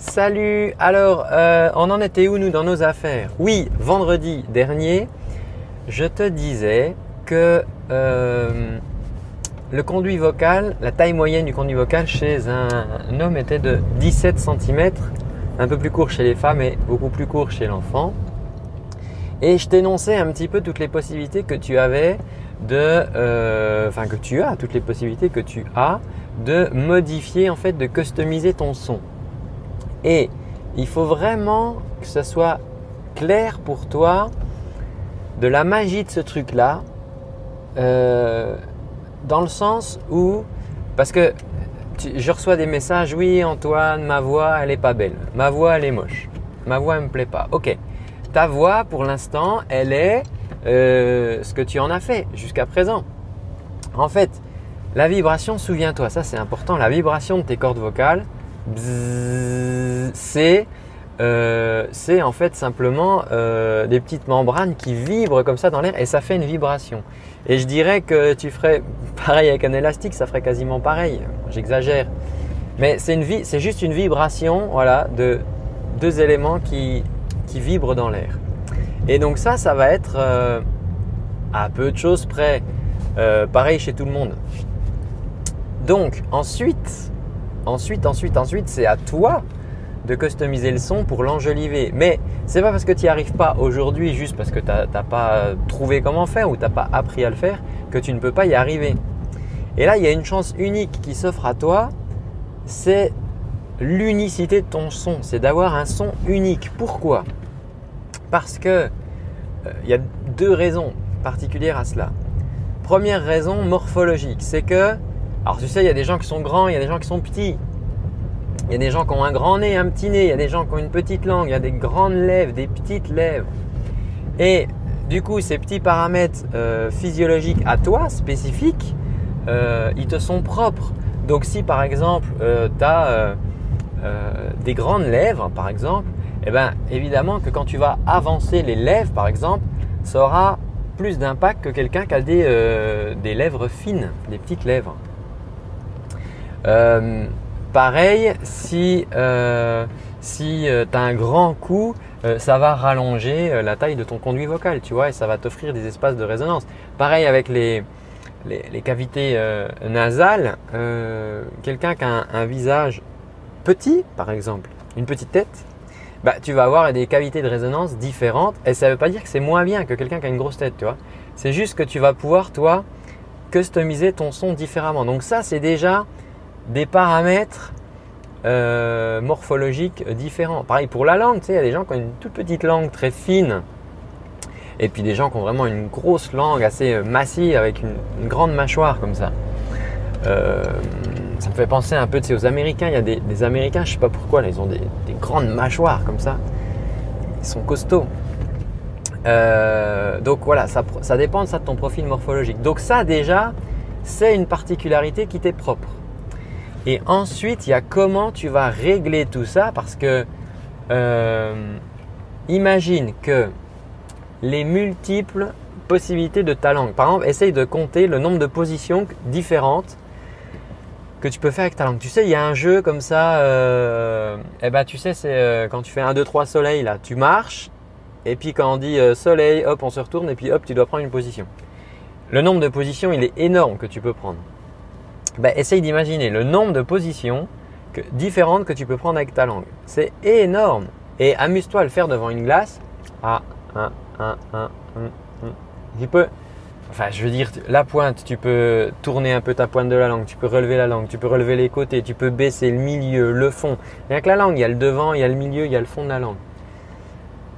Salut, 0.00 0.72
alors 0.78 1.26
euh, 1.30 1.68
on 1.74 1.90
en 1.90 2.00
était 2.00 2.26
où 2.26 2.38
nous 2.38 2.48
dans 2.48 2.64
nos 2.64 2.82
affaires? 2.82 3.28
Oui, 3.38 3.68
vendredi 3.78 4.46
dernier, 4.48 5.08
je 5.88 6.06
te 6.06 6.26
disais 6.26 6.96
que 7.26 7.62
euh, 7.90 8.78
le 9.70 9.82
conduit 9.82 10.16
vocal, 10.16 10.74
la 10.80 10.90
taille 10.90 11.12
moyenne 11.12 11.44
du 11.44 11.52
conduit 11.52 11.74
vocal 11.74 12.06
chez 12.06 12.48
un, 12.48 13.20
homme 13.20 13.36
était 13.36 13.58
de 13.58 13.78
17 14.00 14.38
cm, 14.38 14.90
un 15.58 15.68
peu 15.68 15.76
plus 15.76 15.90
court 15.90 16.08
chez 16.08 16.24
les 16.24 16.34
femmes 16.34 16.62
et 16.62 16.78
beaucoup 16.88 17.10
plus 17.10 17.26
court 17.26 17.50
chez 17.50 17.66
l'enfant. 17.66 18.14
Et 19.42 19.58
je 19.58 19.68
t'énonçais 19.68 20.16
un 20.16 20.32
petit 20.32 20.48
peu 20.48 20.62
toutes 20.62 20.78
les 20.78 20.88
possibilités 20.88 21.42
que 21.42 21.54
tu 21.54 21.76
avais 21.76 22.16
de, 22.66 22.74
euh, 22.74 23.88
enfin 23.88 24.06
que 24.06 24.16
tu 24.16 24.40
as, 24.40 24.56
toutes 24.56 24.72
les 24.72 24.80
possibilités 24.80 25.28
que 25.28 25.40
tu 25.40 25.66
as 25.76 26.00
de 26.46 26.70
modifier 26.72 27.50
en 27.50 27.56
fait, 27.56 27.76
de 27.76 27.84
customiser 27.84 28.54
ton 28.54 28.72
son. 28.72 28.98
Et 30.04 30.30
il 30.76 30.86
faut 30.86 31.04
vraiment 31.04 31.76
que 32.00 32.06
ce 32.06 32.22
soit 32.22 32.58
clair 33.14 33.58
pour 33.58 33.86
toi 33.86 34.30
de 35.40 35.48
la 35.48 35.64
magie 35.64 36.04
de 36.04 36.10
ce 36.10 36.20
truc-là, 36.20 36.82
euh, 37.76 38.56
dans 39.24 39.40
le 39.40 39.48
sens 39.48 39.98
où, 40.10 40.44
parce 40.96 41.12
que 41.12 41.32
je 42.16 42.30
reçois 42.30 42.56
des 42.56 42.66
messages, 42.66 43.14
oui 43.14 43.44
Antoine, 43.44 44.04
ma 44.04 44.20
voix 44.20 44.58
elle 44.62 44.70
est 44.70 44.76
pas 44.76 44.92
belle, 44.92 45.16
ma 45.34 45.50
voix 45.50 45.76
elle 45.76 45.84
est 45.84 45.90
moche, 45.90 46.28
ma 46.66 46.78
voix 46.78 46.96
elle 46.96 47.04
me 47.04 47.08
plaît 47.08 47.26
pas. 47.26 47.48
Ok, 47.52 47.76
ta 48.32 48.46
voix 48.46 48.84
pour 48.84 49.04
l'instant 49.04 49.60
elle 49.68 49.92
est 49.92 50.22
euh, 50.66 51.42
ce 51.42 51.54
que 51.54 51.62
tu 51.62 51.78
en 51.78 51.90
as 51.90 52.00
fait 52.00 52.26
jusqu'à 52.34 52.66
présent. 52.66 53.04
En 53.94 54.08
fait, 54.08 54.30
la 54.94 55.08
vibration, 55.08 55.58
souviens-toi, 55.58 56.10
ça 56.10 56.22
c'est 56.22 56.38
important, 56.38 56.76
la 56.76 56.88
vibration 56.88 57.38
de 57.38 57.42
tes 57.42 57.56
cordes 57.56 57.78
vocales, 57.78 58.24
c'est 60.14 60.66
euh, 61.20 61.86
c'est 61.92 62.22
en 62.22 62.32
fait 62.32 62.56
simplement 62.56 63.24
euh, 63.30 63.86
des 63.86 64.00
petites 64.00 64.26
membranes 64.26 64.74
qui 64.74 64.94
vibrent 64.94 65.44
comme 65.44 65.58
ça 65.58 65.68
dans 65.68 65.82
l'air 65.82 65.98
et 66.00 66.06
ça 66.06 66.22
fait 66.22 66.36
une 66.36 66.44
vibration. 66.44 67.02
Et 67.46 67.58
je 67.58 67.66
dirais 67.66 68.00
que 68.00 68.32
tu 68.32 68.50
ferais 68.50 68.82
pareil 69.26 69.50
avec 69.50 69.64
un 69.64 69.74
élastique, 69.74 70.14
ça 70.14 70.26
ferait 70.26 70.40
quasiment 70.40 70.80
pareil. 70.80 71.20
J'exagère. 71.50 72.06
Mais 72.78 72.96
c'est 72.98 73.60
juste 73.60 73.82
une 73.82 73.92
vibration 73.92 74.68
voilà, 74.72 75.08
de 75.14 75.40
deux 76.00 76.22
éléments 76.22 76.58
qui, 76.58 77.04
qui 77.46 77.60
vibrent 77.60 77.94
dans 77.94 78.08
l'air. 78.08 78.38
Et 79.06 79.18
donc 79.18 79.36
ça, 79.36 79.58
ça 79.58 79.74
va 79.74 79.90
être 79.90 80.14
euh, 80.16 80.60
à 81.52 81.68
peu 81.68 81.92
de 81.92 81.98
choses 81.98 82.24
près. 82.24 82.62
pareil 83.52 83.78
chez 83.78 83.92
tout 83.92 84.06
le 84.06 84.12
monde. 84.12 84.34
Donc 85.86 86.22
ensuite, 86.32 87.09
ensuite, 87.66 88.06
ensuite, 88.06 88.36
ensuite, 88.36 88.68
c'est 88.68 88.86
à 88.86 88.96
toi 88.96 89.42
de 90.06 90.14
customiser 90.14 90.70
le 90.70 90.78
son 90.78 91.04
pour 91.04 91.22
l'enjoliver. 91.22 91.92
Mais 91.94 92.18
c'est 92.46 92.62
pas 92.62 92.70
parce 92.70 92.84
que 92.84 92.92
tu 92.92 93.02
n'y 93.02 93.08
arrives 93.08 93.32
pas 93.32 93.56
aujourd'hui, 93.58 94.14
juste 94.14 94.36
parce 94.36 94.50
que 94.50 94.60
tu 94.60 94.66
n'as 94.66 95.02
pas 95.02 95.52
trouvé 95.68 96.00
comment 96.00 96.26
faire 96.26 96.50
ou 96.50 96.56
tu 96.56 96.62
n'as 96.62 96.70
pas 96.70 96.88
appris 96.92 97.24
à 97.24 97.30
le 97.30 97.36
faire, 97.36 97.62
que 97.90 97.98
tu 97.98 98.12
ne 98.12 98.18
peux 98.18 98.32
pas 98.32 98.46
y 98.46 98.54
arriver. 98.54 98.94
Et 99.76 99.86
là, 99.86 99.96
il 99.96 100.02
y 100.02 100.06
a 100.06 100.10
une 100.10 100.24
chance 100.24 100.54
unique 100.58 101.00
qui 101.02 101.14
s'offre 101.14 101.46
à 101.46 101.54
toi, 101.54 101.90
c'est 102.66 103.12
l'unicité 103.80 104.60
de 104.60 104.66
ton 104.66 104.90
son, 104.90 105.18
c'est 105.22 105.38
d'avoir 105.38 105.74
un 105.74 105.86
son 105.86 106.12
unique. 106.26 106.70
Pourquoi? 106.76 107.24
Parce 108.30 108.58
que 108.58 108.68
euh, 108.68 109.72
il 109.84 109.90
y 109.90 109.94
a 109.94 109.98
deux 110.36 110.52
raisons 110.52 110.92
particulières 111.22 111.78
à 111.78 111.84
cela. 111.84 112.10
Première 112.82 113.22
raison 113.22 113.62
morphologique, 113.64 114.40
c'est 114.40 114.62
que, 114.62 114.96
alors 115.44 115.58
tu 115.58 115.68
sais, 115.68 115.82
il 115.82 115.86
y 115.86 115.90
a 115.90 115.94
des 115.94 116.04
gens 116.04 116.18
qui 116.18 116.26
sont 116.26 116.40
grands, 116.40 116.68
il 116.68 116.74
y 116.74 116.76
a 116.76 116.80
des 116.80 116.86
gens 116.86 116.98
qui 116.98 117.08
sont 117.08 117.20
petits. 117.20 117.56
Il 118.68 118.72
y 118.72 118.74
a 118.74 118.78
des 118.78 118.90
gens 118.90 119.04
qui 119.04 119.12
ont 119.14 119.24
un 119.24 119.32
grand 119.32 119.58
nez, 119.58 119.76
un 119.76 119.86
petit 119.86 120.10
nez, 120.10 120.24
il 120.24 120.28
y 120.28 120.32
a 120.32 120.36
des 120.36 120.48
gens 120.48 120.66
qui 120.66 120.74
ont 120.74 120.78
une 120.78 120.90
petite 120.90 121.24
langue, 121.24 121.48
il 121.48 121.52
y 121.52 121.54
a 121.54 121.60
des 121.60 121.72
grandes 121.72 122.12
lèvres, 122.12 122.52
des 122.52 122.66
petites 122.66 123.08
lèvres. 123.08 123.46
Et 124.38 124.68
du 125.08 125.22
coup, 125.22 125.40
ces 125.40 125.58
petits 125.58 125.80
paramètres 125.80 126.44
euh, 126.54 126.90
physiologiques 126.90 127.62
à 127.66 127.78
toi, 127.78 128.08
spécifiques, 128.08 128.94
euh, 129.48 129.92
ils 129.96 130.06
te 130.06 130.18
sont 130.18 130.42
propres. 130.42 130.92
Donc 131.26 131.44
si 131.44 131.62
par 131.62 131.82
exemple 131.82 132.28
euh, 132.40 132.68
tu 132.78 132.84
as 132.84 133.34
des 134.64 134.74
grandes 134.74 135.04
lèvres, 135.04 135.50
par 135.50 135.68
exemple, 135.68 136.06
eh 136.46 136.50
bien 136.50 136.74
évidemment 136.90 137.40
que 137.40 137.50
quand 137.50 137.64
tu 137.64 137.76
vas 137.76 137.98
avancer 138.06 138.62
les 138.62 138.76
lèvres, 138.76 139.12
par 139.12 139.26
exemple, 139.26 139.64
ça 140.04 140.22
aura 140.22 140.58
plus 140.96 141.18
d'impact 141.18 141.64
que 141.64 141.68
quelqu'un 141.70 142.06
qui 142.06 142.14
a 142.14 142.20
des, 142.22 143.14
des, 143.22 143.34
lèvres 143.34 143.68
fines, 143.68 144.10
des 144.30 144.38
petites 144.38 144.64
lèvres. 144.64 144.96
Pareil, 147.72 148.32
si, 148.42 149.06
euh, 149.14 149.86
si 150.20 150.68
euh, 150.68 150.84
tu 150.90 150.98
as 150.98 151.02
un 151.02 151.14
grand 151.14 151.54
coup, 151.54 151.94
euh, 152.24 152.40
ça 152.40 152.58
va 152.58 152.74
rallonger 152.74 153.62
la 153.62 153.76
taille 153.76 153.94
de 153.94 154.02
ton 154.02 154.18
conduit 154.18 154.46
vocal, 154.46 154.80
tu 154.80 154.92
vois, 154.92 155.10
et 155.10 155.12
ça 155.12 155.28
va 155.28 155.38
t'offrir 155.38 155.72
des 155.72 155.86
espaces 155.86 156.16
de 156.16 156.24
résonance. 156.24 156.66
Pareil 156.98 157.26
avec 157.26 157.48
les, 157.48 157.84
les, 158.44 158.82
cavités 158.82 159.38
nasales, 159.88 160.56
quelqu'un 161.62 161.94
qui 161.94 162.04
a 162.04 162.24
un, 162.32 162.46
visage 162.46 163.02
petit, 163.62 164.04
par 164.16 164.30
exemple, 164.30 164.68
une 164.96 165.06
petite 165.06 165.30
tête, 165.30 165.64
bah, 166.24 166.34
tu 166.42 166.52
vas 166.52 166.64
avoir 166.64 166.92
des 166.92 167.06
cavités 167.06 167.40
de 167.40 167.48
résonance 167.48 167.96
différentes, 167.98 168.56
et 168.66 168.74
ça 168.74 168.86
ne 168.86 168.92
veut 168.92 168.98
pas 168.98 169.10
dire 169.10 169.22
que 169.22 169.28
c'est 169.28 169.40
moins 169.40 169.64
bien 169.64 169.84
que 169.84 169.94
quelqu'un 169.94 170.18
qui 170.18 170.26
a 170.26 170.28
une 170.28 170.38
grosse 170.38 170.56
tête, 170.56 170.74
tu 170.76 170.84
vois. 170.84 170.96
C'est 171.36 171.52
juste 171.52 171.78
que 171.78 171.84
tu 171.84 172.00
vas 172.00 172.14
pouvoir, 172.14 172.50
toi, 172.50 172.84
customiser 173.52 174.12
ton 174.12 174.32
son 174.32 174.54
différemment. 174.54 175.04
Donc 175.04 175.22
ça, 175.22 175.42
c'est 175.44 175.60
déjà 175.60 176.04
des 176.68 176.86
paramètres 176.86 177.72
euh, 178.46 179.20
morphologiques 179.20 180.08
différents. 180.14 180.64
Pareil 180.64 180.86
pour 180.86 181.04
la 181.04 181.18
langue, 181.18 181.40
tu 181.40 181.46
sais, 181.46 181.52
il 181.52 181.56
y 181.56 181.58
a 181.58 181.62
des 181.62 181.72
gens 181.72 181.84
qui 181.84 181.92
ont 181.92 181.96
une 181.96 182.12
toute 182.20 182.32
petite 182.32 182.62
langue 182.62 182.90
très 182.90 183.10
fine 183.10 183.60
et 184.78 184.88
puis 184.88 185.02
des 185.02 185.14
gens 185.14 185.28
qui 185.28 185.36
ont 185.36 185.42
vraiment 185.42 185.66
une 185.66 185.88
grosse 185.88 186.32
langue 186.32 186.62
assez 186.62 186.94
euh, 186.94 187.04
massive 187.04 187.54
avec 187.54 187.82
une, 187.82 188.28
grande 188.28 188.54
mâchoire 188.54 188.98
comme 188.98 189.14
ça. 189.14 189.30
Euh, 190.26 190.64
ça 191.38 191.50
me 191.50 191.54
fait 191.54 191.66
penser 191.66 191.94
un 191.94 192.06
peu 192.06 192.22
aux 192.30 192.46
Américains. 192.46 192.88
Il 192.88 192.94
y 192.94 192.96
a 192.96 193.02
des, 193.02 193.42
Américains, 193.42 193.84
je 193.84 193.92
sais 193.92 193.98
pas 193.98 194.08
pourquoi, 194.08 194.42
ils 194.42 194.58
ont 194.58 194.66
des, 194.66 194.80
grandes 195.20 195.48
mâchoires 195.48 196.02
comme 196.06 196.18
ça. 196.18 196.38
Ils 197.40 197.46
sont 197.46 197.60
costauds. 197.60 198.06
donc 200.24 200.38
voilà, 200.42 200.66
ça, 200.66 201.16
dépend 201.18 201.44
de 201.44 201.58
ton 201.58 201.76
profil 201.76 202.06
morphologique. 202.06 202.62
Donc 202.62 202.80
ça 202.80 203.04
déjà, 203.04 203.52
c'est 204.02 204.34
une 204.34 204.46
particularité 204.46 205.26
qui 205.26 205.40
t'est 205.40 205.52
propre. 205.52 205.88
Et 206.86 207.00
ensuite, 207.06 207.66
il 207.66 207.70
y 207.70 207.72
a 207.74 207.80
comment 207.80 208.32
tu 208.32 208.48
vas 208.48 208.68
régler 208.68 209.26
tout 209.26 209.44
ça 209.44 209.70
parce 209.74 209.96
que 209.96 210.24
euh, 210.90 211.76
imagine 212.48 213.12
que 213.20 213.48
les 214.42 214.64
multiples 214.64 215.52
possibilités 215.88 216.42
de 216.42 216.54
ta 216.54 216.72
langue. 216.72 216.92
Par 216.92 217.08
exemple, 217.08 217.26
essaye 217.26 217.52
de 217.52 217.64
compter 217.64 218.06
le 218.06 218.18
nombre 218.18 218.38
de 218.38 218.46
positions 218.46 219.06
différentes 219.26 219.98
que 221.20 221.28
tu 221.28 221.38
peux 221.38 221.50
faire 221.50 221.64
avec 221.64 221.76
ta 221.76 221.84
langue. 221.84 221.98
Tu 221.98 222.08
sais, 222.08 222.24
il 222.24 222.30
y 222.30 222.34
a 222.34 222.46
un 222.46 222.54
jeu 222.54 222.80
comme 222.80 223.02
ça, 223.02 223.40
euh, 223.40 224.38
eh 224.62 224.70
ben, 224.70 224.84
tu 224.84 224.96
sais, 224.96 225.12
c'est 225.12 225.34
euh, 225.34 225.68
quand 225.68 225.82
tu 225.82 225.92
fais 225.92 226.00
1, 226.00 226.14
2, 226.14 226.24
3 226.24 226.46
soleil, 226.46 226.82
là, 226.82 226.96
tu 227.02 227.14
marches, 227.14 227.70
et 228.24 228.36
puis 228.36 228.54
quand 228.54 228.72
on 228.72 228.76
dit 228.78 228.98
soleil, 229.14 229.66
hop, 229.66 229.82
on 229.82 229.90
se 229.90 230.00
retourne, 230.00 230.30
et 230.30 230.34
puis 230.34 230.50
hop, 230.50 230.64
tu 230.64 230.72
dois 230.72 230.86
prendre 230.86 231.04
une 231.04 231.10
position. 231.10 231.46
Le 232.30 232.40
nombre 232.40 232.60
de 232.60 232.68
positions, 232.68 233.12
il 233.12 233.22
est 233.22 233.32
énorme 233.36 233.76
que 233.76 233.86
tu 233.86 234.00
peux 234.00 234.14
prendre. 234.14 234.38
Bah, 235.40 235.50
essaye 235.56 235.80
d'imaginer 235.80 236.28
le 236.28 236.44
nombre 236.44 236.72
de 236.72 236.82
positions 236.82 237.48
différentes 238.12 238.66
que 238.66 238.74
tu 238.74 238.84
peux 238.84 238.98
prendre 238.98 239.16
avec 239.16 239.32
ta 239.32 239.46
langue. 239.46 239.64
C'est 239.86 240.12
énorme. 240.22 240.86
Et 241.18 241.34
amuse-toi 241.36 241.80
à 241.80 241.84
le 241.84 241.88
faire 241.88 242.08
devant 242.08 242.28
une 242.28 242.44
glace. 242.44 242.78
Ah, 243.22 243.40
un, 243.74 243.90
un, 244.18 244.36
un, 244.52 244.70
Tu 245.98 246.06
peux, 246.06 246.26
enfin, 246.90 247.06
je 247.10 247.24
veux 247.24 247.30
dire, 247.30 247.50
la 247.68 247.84
pointe, 247.84 248.22
tu 248.24 248.36
peux 248.36 248.90
tourner 249.00 249.32
un 249.32 249.40
peu 249.40 249.54
ta 249.54 249.66
pointe 249.66 249.88
de 249.88 249.96
la 249.96 250.08
langue, 250.08 250.26
tu 250.26 250.36
peux 250.36 250.46
relever 250.46 250.76
la 250.76 250.86
langue, 250.86 251.08
tu 251.08 251.16
peux 251.16 251.26
relever 251.26 251.56
les 251.56 251.70
côtés, 251.70 252.02
tu 252.02 252.14
peux 252.14 252.30
baisser 252.30 252.70
le 252.70 252.78
milieu, 252.78 253.32
le 253.32 253.50
fond. 253.50 253.78
Rien 254.10 254.20
que 254.20 254.28
la 254.28 254.36
langue, 254.36 254.58
il 254.58 254.60
y 254.60 254.64
a 254.64 254.68
le 254.68 254.74
devant, 254.74 255.14
il 255.14 255.20
y 255.20 255.24
a 255.24 255.28
le 255.28 255.34
milieu, 255.34 255.64
il 255.64 255.72
y 255.72 255.76
a 255.76 255.80
le 255.80 255.86
fond 255.86 256.04
de 256.04 256.10
la 256.10 256.18
langue. 256.18 256.36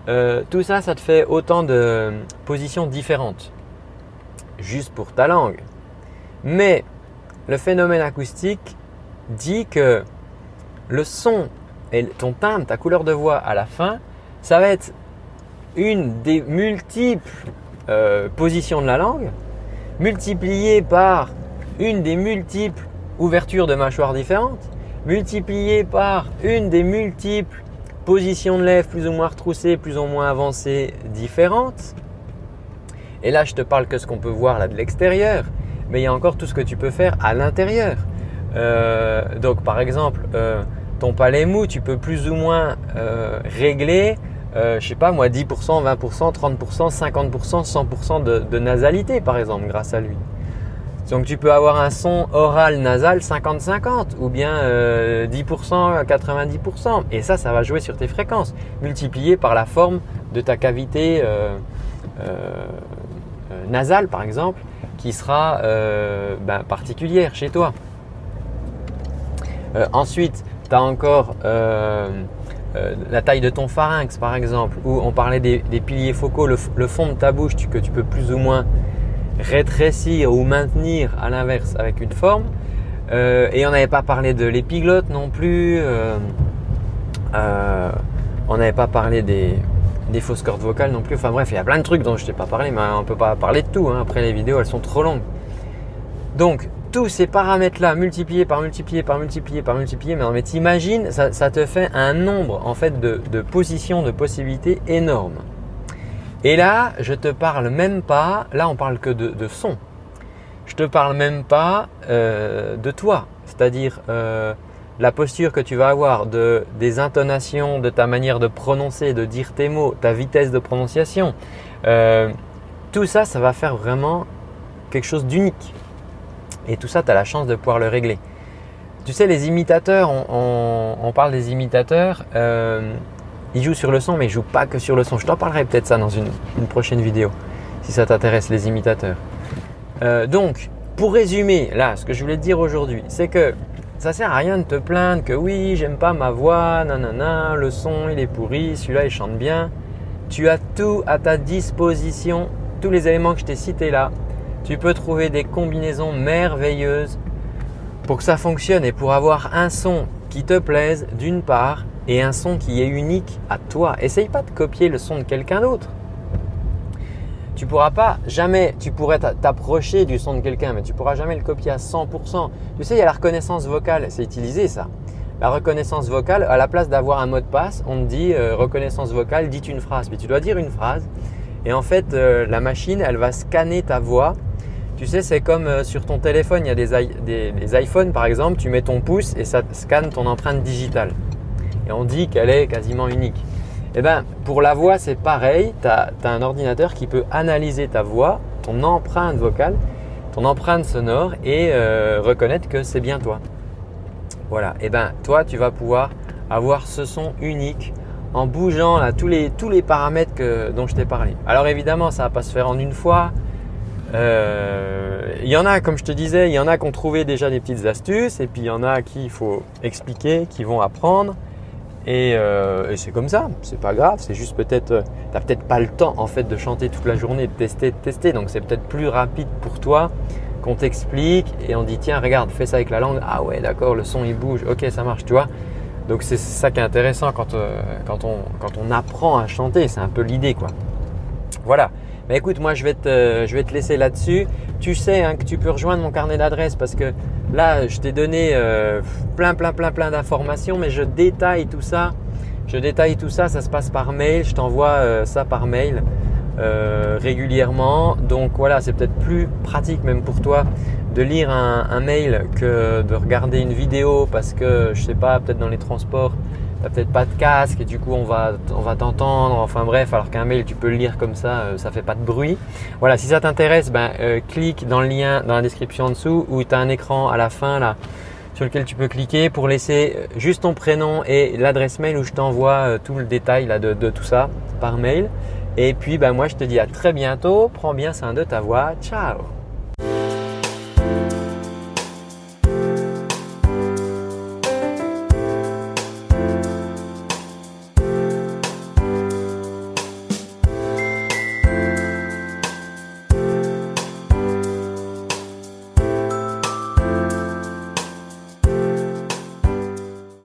Euh, 0.08 0.42
tout 0.50 0.62
ça, 0.62 0.82
ça 0.82 0.94
te 0.94 1.00
fait 1.00 1.24
autant 1.24 1.64
de 1.64 2.12
positions 2.44 2.86
différentes. 2.86 3.52
Juste 4.58 4.92
pour 4.94 5.12
ta 5.12 5.26
langue. 5.26 5.58
Mais 6.44 6.84
le 7.48 7.56
phénomène 7.56 8.00
acoustique 8.00 8.76
dit 9.28 9.66
que 9.66 10.04
le 10.88 11.04
son 11.04 11.48
et 11.92 12.04
ton 12.06 12.32
timbre, 12.32 12.66
ta 12.66 12.76
couleur 12.76 13.04
de 13.04 13.12
voix 13.12 13.36
à 13.36 13.54
la 13.54 13.66
fin, 13.66 13.98
ça 14.40 14.60
va 14.60 14.68
être 14.68 14.92
une 15.76 16.22
des 16.22 16.40
multiples 16.40 17.30
euh, 17.88 18.28
positions 18.34 18.80
de 18.80 18.86
la 18.86 18.98
langue, 18.98 19.30
multipliée 20.00 20.82
par 20.82 21.30
une 21.78 22.02
des 22.02 22.16
multiples 22.16 22.84
ouvertures 23.18 23.66
de 23.66 23.74
mâchoire 23.74 24.14
différentes, 24.14 24.68
multipliée 25.06 25.84
par 25.84 26.26
une 26.42 26.70
des 26.70 26.82
multiples 26.82 27.62
positions 28.04 28.58
de 28.58 28.64
lèvres 28.64 28.88
plus 28.88 29.06
ou 29.06 29.12
moins 29.12 29.28
retroussées, 29.28 29.76
plus 29.76 29.98
ou 29.98 30.06
moins 30.06 30.28
avancées 30.28 30.94
différentes. 31.06 31.94
Et 33.22 33.30
là, 33.30 33.44
je 33.44 33.54
te 33.54 33.62
parle 33.62 33.86
que 33.86 33.98
ce 33.98 34.06
qu'on 34.06 34.18
peut 34.18 34.28
voir 34.28 34.58
là 34.58 34.68
de 34.68 34.76
l'extérieur 34.76 35.44
mais 35.92 36.00
il 36.00 36.04
y 36.04 36.06
a 36.06 36.12
encore 36.12 36.36
tout 36.36 36.46
ce 36.46 36.54
que 36.54 36.60
tu 36.60 36.76
peux 36.76 36.90
faire 36.90 37.14
à 37.20 37.34
l'intérieur. 37.34 37.96
Euh, 38.56 39.22
donc 39.38 39.62
par 39.62 39.78
exemple, 39.78 40.20
euh, 40.34 40.62
ton 40.98 41.12
palais 41.12 41.46
mou, 41.46 41.66
tu 41.66 41.80
peux 41.80 41.98
plus 41.98 42.28
ou 42.28 42.34
moins 42.34 42.76
régler, 43.44 44.16
je 44.54 44.86
sais 44.86 44.94
pas 44.94 45.12
moi, 45.12 45.28
10%, 45.28 45.46
20%, 45.46 46.34
30%, 46.34 46.90
50%, 46.90 47.72
100% 47.72 48.24
de, 48.24 48.38
de 48.38 48.58
nasalité 48.58 49.20
par 49.20 49.36
exemple 49.36 49.66
grâce 49.68 49.94
à 49.94 50.00
lui. 50.00 50.16
Donc 51.10 51.26
tu 51.26 51.36
peux 51.36 51.52
avoir 51.52 51.78
un 51.80 51.90
son 51.90 52.26
oral 52.32 52.78
nasal 52.78 53.18
50-50 53.18 54.16
ou 54.18 54.28
bien 54.28 54.54
10%, 55.26 56.04
90%. 56.06 57.02
Et 57.10 57.22
ça, 57.22 57.36
ça 57.36 57.52
va 57.52 57.62
jouer 57.62 57.80
sur 57.80 57.96
tes 57.96 58.08
fréquences, 58.08 58.54
multiplié 58.80 59.36
par 59.36 59.54
la 59.54 59.66
forme 59.66 60.00
de 60.32 60.40
ta 60.40 60.56
cavité 60.56 61.20
euh, 61.22 61.56
euh, 62.20 62.66
nasale 63.70 64.08
par 64.08 64.22
exemple, 64.22 64.60
qui 64.98 65.12
sera 65.12 65.60
euh, 65.62 66.36
ben, 66.40 66.62
particulière 66.64 67.34
chez 67.34 67.50
toi. 67.50 67.72
ensuite, 69.92 70.44
tu 70.68 70.74
as 70.74 70.82
encore 70.82 71.34
la 71.44 73.22
taille 73.22 73.40
de 73.40 73.50
ton 73.50 73.68
pharynx 73.68 74.18
par 74.18 74.34
exemple, 74.34 74.78
où 74.84 75.00
on 75.00 75.12
parlait 75.12 75.40
des, 75.40 75.80
piliers 75.80 76.12
focaux, 76.12 76.46
le, 76.46 76.56
fond 76.56 77.08
de 77.08 77.14
ta 77.14 77.32
bouche 77.32 77.56
que 77.56 77.78
tu 77.78 77.90
peux 77.90 78.04
plus 78.04 78.32
ou 78.32 78.38
moins 78.38 78.66
rétrécir 79.38 80.32
ou 80.32 80.44
maintenir 80.44 81.10
à 81.20 81.30
l'inverse 81.30 81.74
avec 81.78 82.00
une 82.00 82.12
forme. 82.12 82.44
Euh, 83.10 83.50
et 83.52 83.66
on 83.66 83.70
n'avait 83.70 83.88
pas 83.88 84.02
parlé 84.02 84.34
de 84.34 84.46
l'épiglotte 84.46 85.10
non 85.10 85.28
plus. 85.28 85.78
Euh, 85.78 86.16
euh, 87.34 87.90
on 88.48 88.56
n'avait 88.56 88.72
pas 88.72 88.86
parlé 88.86 89.22
des, 89.22 89.54
fausses 90.20 90.42
cordes 90.42 90.60
vocales 90.60 90.92
non 90.92 91.02
plus. 91.02 91.16
Enfin 91.16 91.30
bref, 91.30 91.50
il 91.50 91.54
y 91.54 91.58
a 91.58 91.64
plein 91.64 91.78
de 91.78 91.82
trucs 91.82 92.02
dont 92.02 92.16
je 92.16 92.26
t'ai 92.26 92.32
pas 92.32 92.46
parlé, 92.46 92.70
mais 92.70 92.80
on 92.98 93.04
peut 93.04 93.16
pas 93.16 93.36
parler 93.36 93.62
de 93.62 93.68
tout. 93.68 93.88
Hein. 93.88 94.00
Après 94.02 94.22
les 94.22 94.32
vidéos, 94.32 94.58
elles 94.58 94.66
sont 94.66 94.80
trop 94.80 95.02
longues. 95.02 95.22
Donc 96.36 96.68
tous 96.92 97.08
ces 97.08 97.26
paramètres-là 97.26 97.94
multipliés 97.94 98.44
par 98.44 98.60
multipliés 98.60 99.02
par 99.02 99.18
multipliés 99.18 99.62
par 99.62 99.74
multipliés, 99.74 100.14
mais, 100.14 100.24
mais 100.30 100.42
t'imagines, 100.42 101.10
ça, 101.10 101.32
ça, 101.32 101.50
te 101.50 101.64
fait 101.64 101.90
un 101.94 102.12
nombre 102.12 102.66
en 102.66 102.74
fait 102.74 103.00
de, 103.00 103.20
de 103.30 103.40
positions, 103.40 104.02
de 104.02 104.10
possibilités 104.10 104.80
énormes. 104.86 105.38
Et 106.44 106.56
là, 106.56 106.92
je 106.98 107.14
te 107.14 107.28
parle 107.28 107.68
même 107.70 108.02
pas, 108.02 108.46
là 108.52 108.68
on 108.68 108.74
parle 108.74 108.98
que 108.98 109.10
de, 109.10 109.48
son. 109.48 109.78
Je 110.66 110.74
te 110.74 110.82
parle 110.82 111.16
même 111.16 111.44
pas 111.44 111.88
euh, 112.08 112.76
de 112.76 112.90
toi, 112.90 113.26
c'est-à-dire 113.44 114.00
euh, 114.08 114.54
la 114.98 115.12
posture 115.12 115.52
que 115.52 115.60
tu 115.60 115.76
vas 115.76 115.88
avoir, 115.88 116.26
de, 116.26 116.64
des 116.78 116.98
intonations, 116.98 117.78
de 117.78 117.90
ta 117.90 118.06
manière 118.06 118.38
de 118.38 118.46
prononcer, 118.46 119.14
de 119.14 119.24
dire 119.24 119.52
tes 119.52 119.68
mots, 119.68 119.94
ta 120.00 120.12
vitesse 120.12 120.50
de 120.50 120.58
prononciation. 120.58 121.34
Euh, 121.86 122.30
tout 122.92 123.06
ça, 123.06 123.24
ça 123.24 123.40
va 123.40 123.52
faire 123.52 123.76
vraiment 123.76 124.26
quelque 124.90 125.06
chose 125.06 125.24
d'unique. 125.24 125.74
Et 126.68 126.76
tout 126.76 126.88
ça, 126.88 127.02
tu 127.02 127.10
as 127.10 127.14
la 127.14 127.24
chance 127.24 127.46
de 127.46 127.56
pouvoir 127.56 127.78
le 127.78 127.88
régler. 127.88 128.18
Tu 129.04 129.12
sais, 129.12 129.26
les 129.26 129.48
imitateurs, 129.48 130.10
on, 130.10 131.12
parle 131.12 131.32
des 131.32 131.50
imitateurs. 131.50 132.24
Il 133.54 133.62
joue 133.62 133.74
sur 133.74 133.90
le 133.90 134.00
son, 134.00 134.16
mais 134.16 134.26
il 134.26 134.30
joue 134.30 134.42
pas 134.42 134.66
que 134.66 134.78
sur 134.78 134.96
le 134.96 135.04
son. 135.04 135.18
Je 135.18 135.26
t'en 135.26 135.36
parlerai 135.36 135.66
peut-être 135.66 135.86
ça 135.86 135.98
dans 135.98 136.08
une, 136.08 136.30
prochaine 136.70 137.02
vidéo, 137.02 137.30
si 137.82 137.92
ça 137.92 138.06
t'intéresse, 138.06 138.48
les 138.48 138.66
imitateurs. 138.66 139.16
Euh, 140.02 140.26
donc, 140.26 140.70
pour 140.96 141.12
résumer, 141.12 141.70
là, 141.74 141.96
ce 141.96 142.06
que 142.06 142.14
je 142.14 142.22
voulais 142.22 142.38
te 142.38 142.42
dire 142.42 142.58
aujourd'hui, 142.58 143.02
c'est 143.08 143.28
que 143.28 143.54
ça 144.02 144.12
sert 144.12 144.32
à 144.32 144.38
rien 144.38 144.58
de 144.58 144.64
te 144.64 144.74
plaindre 144.74 145.22
que 145.22 145.32
oui, 145.32 145.76
j'aime 145.76 145.96
pas 145.96 146.12
ma 146.12 146.32
voix, 146.32 146.82
nanana, 146.82 147.54
le 147.54 147.70
son 147.70 148.08
il 148.10 148.18
est 148.18 148.26
pourri, 148.26 148.76
celui-là 148.76 149.04
il 149.04 149.12
chante 149.12 149.38
bien. 149.38 149.70
Tu 150.28 150.48
as 150.48 150.58
tout 150.58 151.04
à 151.06 151.20
ta 151.20 151.36
disposition, 151.36 152.48
tous 152.80 152.90
les 152.90 153.06
éléments 153.06 153.32
que 153.34 153.38
je 153.38 153.44
t'ai 153.44 153.54
cités 153.54 153.92
là. 153.92 154.10
Tu 154.64 154.76
peux 154.76 154.92
trouver 154.92 155.30
des 155.30 155.44
combinaisons 155.44 156.12
merveilleuses 156.12 157.16
pour 158.08 158.16
que 158.16 158.24
ça 158.24 158.36
fonctionne 158.36 158.84
et 158.84 158.90
pour 158.90 159.12
avoir 159.12 159.54
un 159.54 159.70
son 159.70 160.06
qui 160.30 160.42
te 160.42 160.58
plaise 160.58 161.06
d'une 161.16 161.40
part 161.40 161.84
et 162.08 162.22
un 162.22 162.32
son 162.32 162.58
qui 162.58 162.82
est 162.82 162.88
unique 162.88 163.38
à 163.48 163.58
toi. 163.58 163.94
Essaye 164.00 164.28
pas 164.28 164.42
de 164.42 164.50
copier 164.50 164.88
le 164.88 164.98
son 164.98 165.18
de 165.18 165.22
quelqu'un 165.22 165.60
d'autre. 165.60 165.88
Tu 167.62 167.68
pourras 167.68 167.92
pas 167.92 168.18
jamais, 168.26 168.74
tu 168.80 168.90
pourrais 168.90 169.20
t'approcher 169.20 170.04
du 170.04 170.18
son 170.18 170.34
de 170.34 170.40
quelqu'un, 170.40 170.72
mais 170.72 170.82
tu 170.82 170.92
pourras 170.94 171.14
jamais 171.14 171.36
le 171.36 171.44
copier 171.44 171.70
à 171.70 171.76
100%. 171.76 172.50
Tu 172.76 172.82
sais, 172.82 172.96
il 172.96 172.98
y 172.98 173.02
a 173.02 173.04
la 173.04 173.12
reconnaissance 173.12 173.68
vocale, 173.68 174.06
c'est 174.08 174.24
utilisé 174.24 174.66
ça. 174.66 174.88
La 175.40 175.48
reconnaissance 175.48 176.08
vocale, 176.08 176.42
à 176.42 176.56
la 176.56 176.66
place 176.66 176.88
d'avoir 176.88 177.20
un 177.20 177.26
mot 177.26 177.38
de 177.38 177.44
passe, 177.44 177.84
on 177.86 178.00
te 178.00 178.08
dit 178.08 178.32
euh, 178.34 178.56
reconnaissance 178.56 179.12
vocale, 179.12 179.48
dis 179.48 179.58
une 179.58 179.80
phrase. 179.80 180.08
Puis 180.08 180.18
tu 180.18 180.26
dois 180.26 180.40
dire 180.40 180.58
une 180.58 180.70
phrase. 180.70 181.06
Et 181.64 181.72
en 181.72 181.82
fait, 181.82 182.14
euh, 182.14 182.48
la 182.48 182.60
machine, 182.60 183.00
elle 183.00 183.16
va 183.16 183.30
scanner 183.30 183.84
ta 183.84 184.00
voix. 184.00 184.32
Tu 184.96 185.06
sais, 185.06 185.22
c'est 185.22 185.40
comme 185.40 185.68
euh, 185.68 185.84
sur 185.84 186.04
ton 186.04 186.18
téléphone, 186.18 186.66
il 186.66 186.68
y 186.68 186.72
a 186.72 186.74
des, 186.74 187.52
des 187.52 187.80
iPhones 187.80 188.10
par 188.10 188.24
exemple, 188.24 188.56
tu 188.56 188.70
mets 188.70 188.82
ton 188.82 189.00
pouce 189.00 189.36
et 189.36 189.44
ça 189.44 189.62
scanne 189.70 190.10
ton 190.10 190.26
empreinte 190.26 190.64
digitale 190.64 191.12
et 191.88 191.92
on 191.92 192.04
dit 192.04 192.28
qu'elle 192.28 192.50
est 192.50 192.66
quasiment 192.66 193.08
unique. 193.08 193.40
Eh 193.94 194.00
ben, 194.00 194.24
pour 194.44 194.62
la 194.62 194.72
voix, 194.72 194.98
c'est 194.98 195.16
pareil. 195.16 195.74
Tu 195.82 195.88
as, 195.88 196.12
un 196.24 196.42
ordinateur 196.42 196.94
qui 196.94 197.06
peut 197.06 197.24
analyser 197.30 197.88
ta 197.88 198.02
voix, 198.02 198.40
ton 198.62 198.82
empreinte 198.82 199.36
vocale, 199.36 199.76
ton 200.32 200.44
empreinte 200.44 200.84
sonore 200.84 201.34
et 201.44 201.70
euh, 201.72 202.20
reconnaître 202.22 202.68
que 202.68 202.82
c'est 202.82 203.00
bien 203.00 203.18
toi. 203.18 203.38
Voilà. 204.48 204.74
Et 204.80 204.86
eh 204.86 204.88
ben, 204.88 205.12
toi, 205.22 205.44
tu 205.44 205.58
vas 205.58 205.70
pouvoir 205.70 206.10
avoir 206.48 206.86
ce 206.86 207.04
son 207.04 207.32
unique 207.40 207.92
en 208.34 208.46
bougeant 208.46 208.98
là, 208.98 209.12
tous, 209.12 209.28
les, 209.28 209.50
tous 209.50 209.68
les 209.68 209.82
paramètres 209.82 210.34
que, 210.34 210.70
dont 210.70 210.86
je 210.86 210.94
t'ai 210.94 211.04
parlé. 211.04 211.36
Alors 211.46 211.66
évidemment, 211.66 212.10
ça 212.10 212.24
ne 212.24 212.28
va 212.28 212.34
pas 212.34 212.42
se 212.42 212.52
faire 212.52 212.68
en 212.68 212.78
une 212.78 212.92
fois. 212.92 213.32
Euh, 214.14 215.34
il 215.42 215.48
y 215.48 215.56
en 215.56 215.66
a, 215.66 215.80
comme 215.80 215.98
je 215.98 216.04
te 216.04 216.12
disais, 216.12 216.48
il 216.48 216.52
y 216.52 216.58
en 216.58 216.66
a 216.66 216.78
qui 216.78 216.86
ont 216.86 216.92
trouvé 216.92 217.24
déjà 217.24 217.50
des 217.50 217.60
petites 217.60 217.86
astuces 217.86 218.40
et 218.40 218.46
puis 218.46 218.62
il 218.62 218.66
y 218.66 218.70
en 218.70 218.82
a 218.82 219.02
qui 219.02 219.24
il 219.24 219.30
faut 219.30 219.62
expliquer, 219.82 220.46
qui 220.48 220.64
vont 220.64 220.80
apprendre. 220.80 221.34
Euh, 222.08 222.90
et, 222.90 222.96
c'est 222.96 223.12
comme 223.12 223.28
ça, 223.28 223.48
c'est 223.62 223.78
pas 223.78 223.94
grave, 223.94 224.16
c'est 224.18 224.34
juste 224.34 224.56
peut-être, 224.56 224.90
euh, 224.90 225.02
tu 225.02 225.34
n'as 225.34 225.40
peut-être 225.40 225.62
pas 225.62 225.78
le 225.78 225.86
temps 225.86 226.14
en 226.16 226.26
fait 226.26 226.42
de 226.44 226.56
chanter 226.56 226.88
toute 226.88 227.04
la 227.04 227.14
journée, 227.14 227.46
de 227.46 227.52
tester, 227.52 227.92
de 227.92 227.96
tester, 227.96 228.32
donc 228.32 228.50
c'est 228.50 228.60
peut-être 228.60 228.82
plus 228.82 229.06
rapide 229.06 229.46
pour 229.60 229.78
toi 229.78 230.10
qu'on 230.62 230.74
t'explique 230.74 231.52
et 231.68 231.76
on 231.76 231.84
dit 231.84 231.98
tiens 231.98 232.18
regarde, 232.18 232.50
fais 232.50 232.66
ça 232.66 232.76
avec 232.76 232.90
la 232.90 232.98
langue, 232.98 233.20
ah 233.22 233.42
ouais 233.42 233.60
d'accord, 233.60 233.94
le 233.94 234.02
son 234.02 234.24
il 234.24 234.36
bouge, 234.36 234.64
ok 234.68 234.84
ça 234.90 235.04
marche, 235.04 235.24
tu 235.24 235.32
vois. 235.32 235.46
Donc 236.08 236.24
c'est 236.24 236.36
ça 236.36 236.72
qui 236.72 236.80
est 236.80 236.82
intéressant 236.82 237.30
quand, 237.30 237.54
euh, 237.54 237.80
quand, 238.04 238.24
on, 238.24 238.38
quand 238.58 238.72
on 238.76 238.90
apprend 238.90 239.38
à 239.38 239.46
chanter, 239.46 239.86
c'est 239.86 240.00
un 240.00 240.08
peu 240.08 240.22
l'idée 240.22 240.54
quoi. 240.54 240.68
Voilà. 241.64 241.90
Mais 242.28 242.38
écoute, 242.38 242.58
moi 242.58 242.74
je 242.74 242.82
vais 242.82 242.94
te, 242.94 243.44
je 243.46 243.54
vais 243.54 243.62
te 243.62 243.72
laisser 243.72 243.96
là-dessus. 243.96 244.46
Tu 244.80 244.96
sais 244.96 245.22
hein, 245.22 245.36
que 245.36 245.44
tu 245.44 245.58
peux 245.58 245.70
rejoindre 245.70 246.02
mon 246.02 246.10
carnet 246.10 246.38
d'adresses 246.38 246.74
parce 246.74 246.96
que 246.96 247.12
Là, 247.52 247.86
je 247.86 248.00
t'ai 248.00 248.12
donné 248.12 248.50
euh, 248.54 249.02
plein, 249.36 249.54
plein, 249.54 249.72
plein, 249.74 249.92
plein 249.92 250.10
d'informations, 250.10 250.78
mais 250.78 250.88
je 250.88 251.02
détaille 251.02 251.66
tout 251.66 251.82
ça. 251.82 252.12
Je 252.66 252.78
détaille 252.78 253.16
tout 253.16 253.28
ça, 253.28 253.48
ça 253.48 253.60
se 253.60 253.68
passe 253.68 253.90
par 253.90 254.12
mail. 254.12 254.44
Je 254.44 254.54
t'envoie 254.54 254.88
euh, 254.88 255.24
ça 255.26 255.44
par 255.44 255.66
mail 255.66 256.02
euh, 256.58 257.18
régulièrement. 257.20 258.16
Donc 258.16 258.52
voilà, 258.56 258.80
c'est 258.80 258.94
peut-être 258.94 259.14
plus 259.16 259.48
pratique 259.64 260.02
même 260.02 260.22
pour 260.22 260.40
toi 260.40 260.64
de 261.14 261.20
lire 261.20 261.50
un, 261.50 262.00
mail 262.00 262.46
que 262.56 263.02
de 263.02 263.14
regarder 263.14 263.58
une 263.58 263.74
vidéo 263.74 264.26
parce 264.32 264.54
que 264.54 264.92
je 264.94 265.02
sais 265.02 265.14
pas, 265.14 265.38
peut-être 265.40 265.58
dans 265.58 265.68
les 265.68 265.76
transports, 265.76 266.32
t'as 266.82 266.90
peut-être 266.90 267.12
pas 267.12 267.24
de 267.24 267.34
casque 267.38 267.80
et 267.80 267.84
du 267.84 267.98
coup 267.98 268.12
on 268.12 268.24
va 268.24 268.52
on 268.74 268.80
va 268.80 268.96
t'entendre. 268.96 269.56
Enfin 269.58 269.84
bref, 269.84 270.12
alors 270.12 270.30
qu'un 270.30 270.44
mail 270.44 270.64
tu 270.64 270.74
peux 270.74 270.88
le 270.88 270.96
lire 270.96 271.16
comme 271.18 271.34
ça, 271.34 271.60
euh, 271.60 271.78
ça 271.78 271.90
fait 271.90 272.02
pas 272.02 272.14
de 272.14 272.24
bruit. 272.24 272.58
Voilà, 273.00 273.16
si 273.16 273.26
ça 273.26 273.40
t'intéresse, 273.40 273.90
ben 273.90 274.10
euh, 274.20 274.40
clique 274.46 274.86
dans 274.86 275.00
le 275.00 275.08
lien 275.08 275.42
dans 275.46 275.54
la 275.54 275.62
description 275.62 276.06
en 276.06 276.10
dessous 276.10 276.46
où 276.48 276.62
tu 276.64 276.74
as 276.74 276.78
un 276.78 276.88
écran 276.88 277.28
à 277.28 277.36
la 277.36 277.50
fin 277.50 277.78
là 277.78 277.96
sur 278.54 278.66
lequel 278.66 278.84
tu 278.84 278.94
peux 278.94 279.08
cliquer 279.08 279.48
pour 279.48 279.68
laisser 279.68 280.14
euh, 280.16 280.26
juste 280.36 280.62
ton 280.62 280.74
prénom 280.74 281.22
et 281.24 281.56
l'adresse 281.56 281.98
mail 281.98 282.16
où 282.18 282.24
je 282.24 282.32
t'envoie 282.32 282.98
tout 283.02 283.14
le 283.14 283.24
détail 283.24 283.66
là, 283.66 283.78
de, 283.78 283.94
de, 283.94 284.10
tout 284.10 284.24
ça 284.24 284.50
par 284.80 284.98
mail. 284.98 285.30
Et 285.76 285.94
puis 285.94 286.18
ben 286.18 286.32
moi 286.32 286.48
je 286.48 286.56
te 286.56 286.64
dis 286.64 286.78
à 286.78 286.86
très 286.86 287.12
bientôt, 287.12 287.70
prends 287.72 287.94
bien 287.94 288.12
soin 288.12 288.34
de 288.34 288.44
ta 288.44 288.60
voix, 288.60 288.92
ciao 289.00 289.61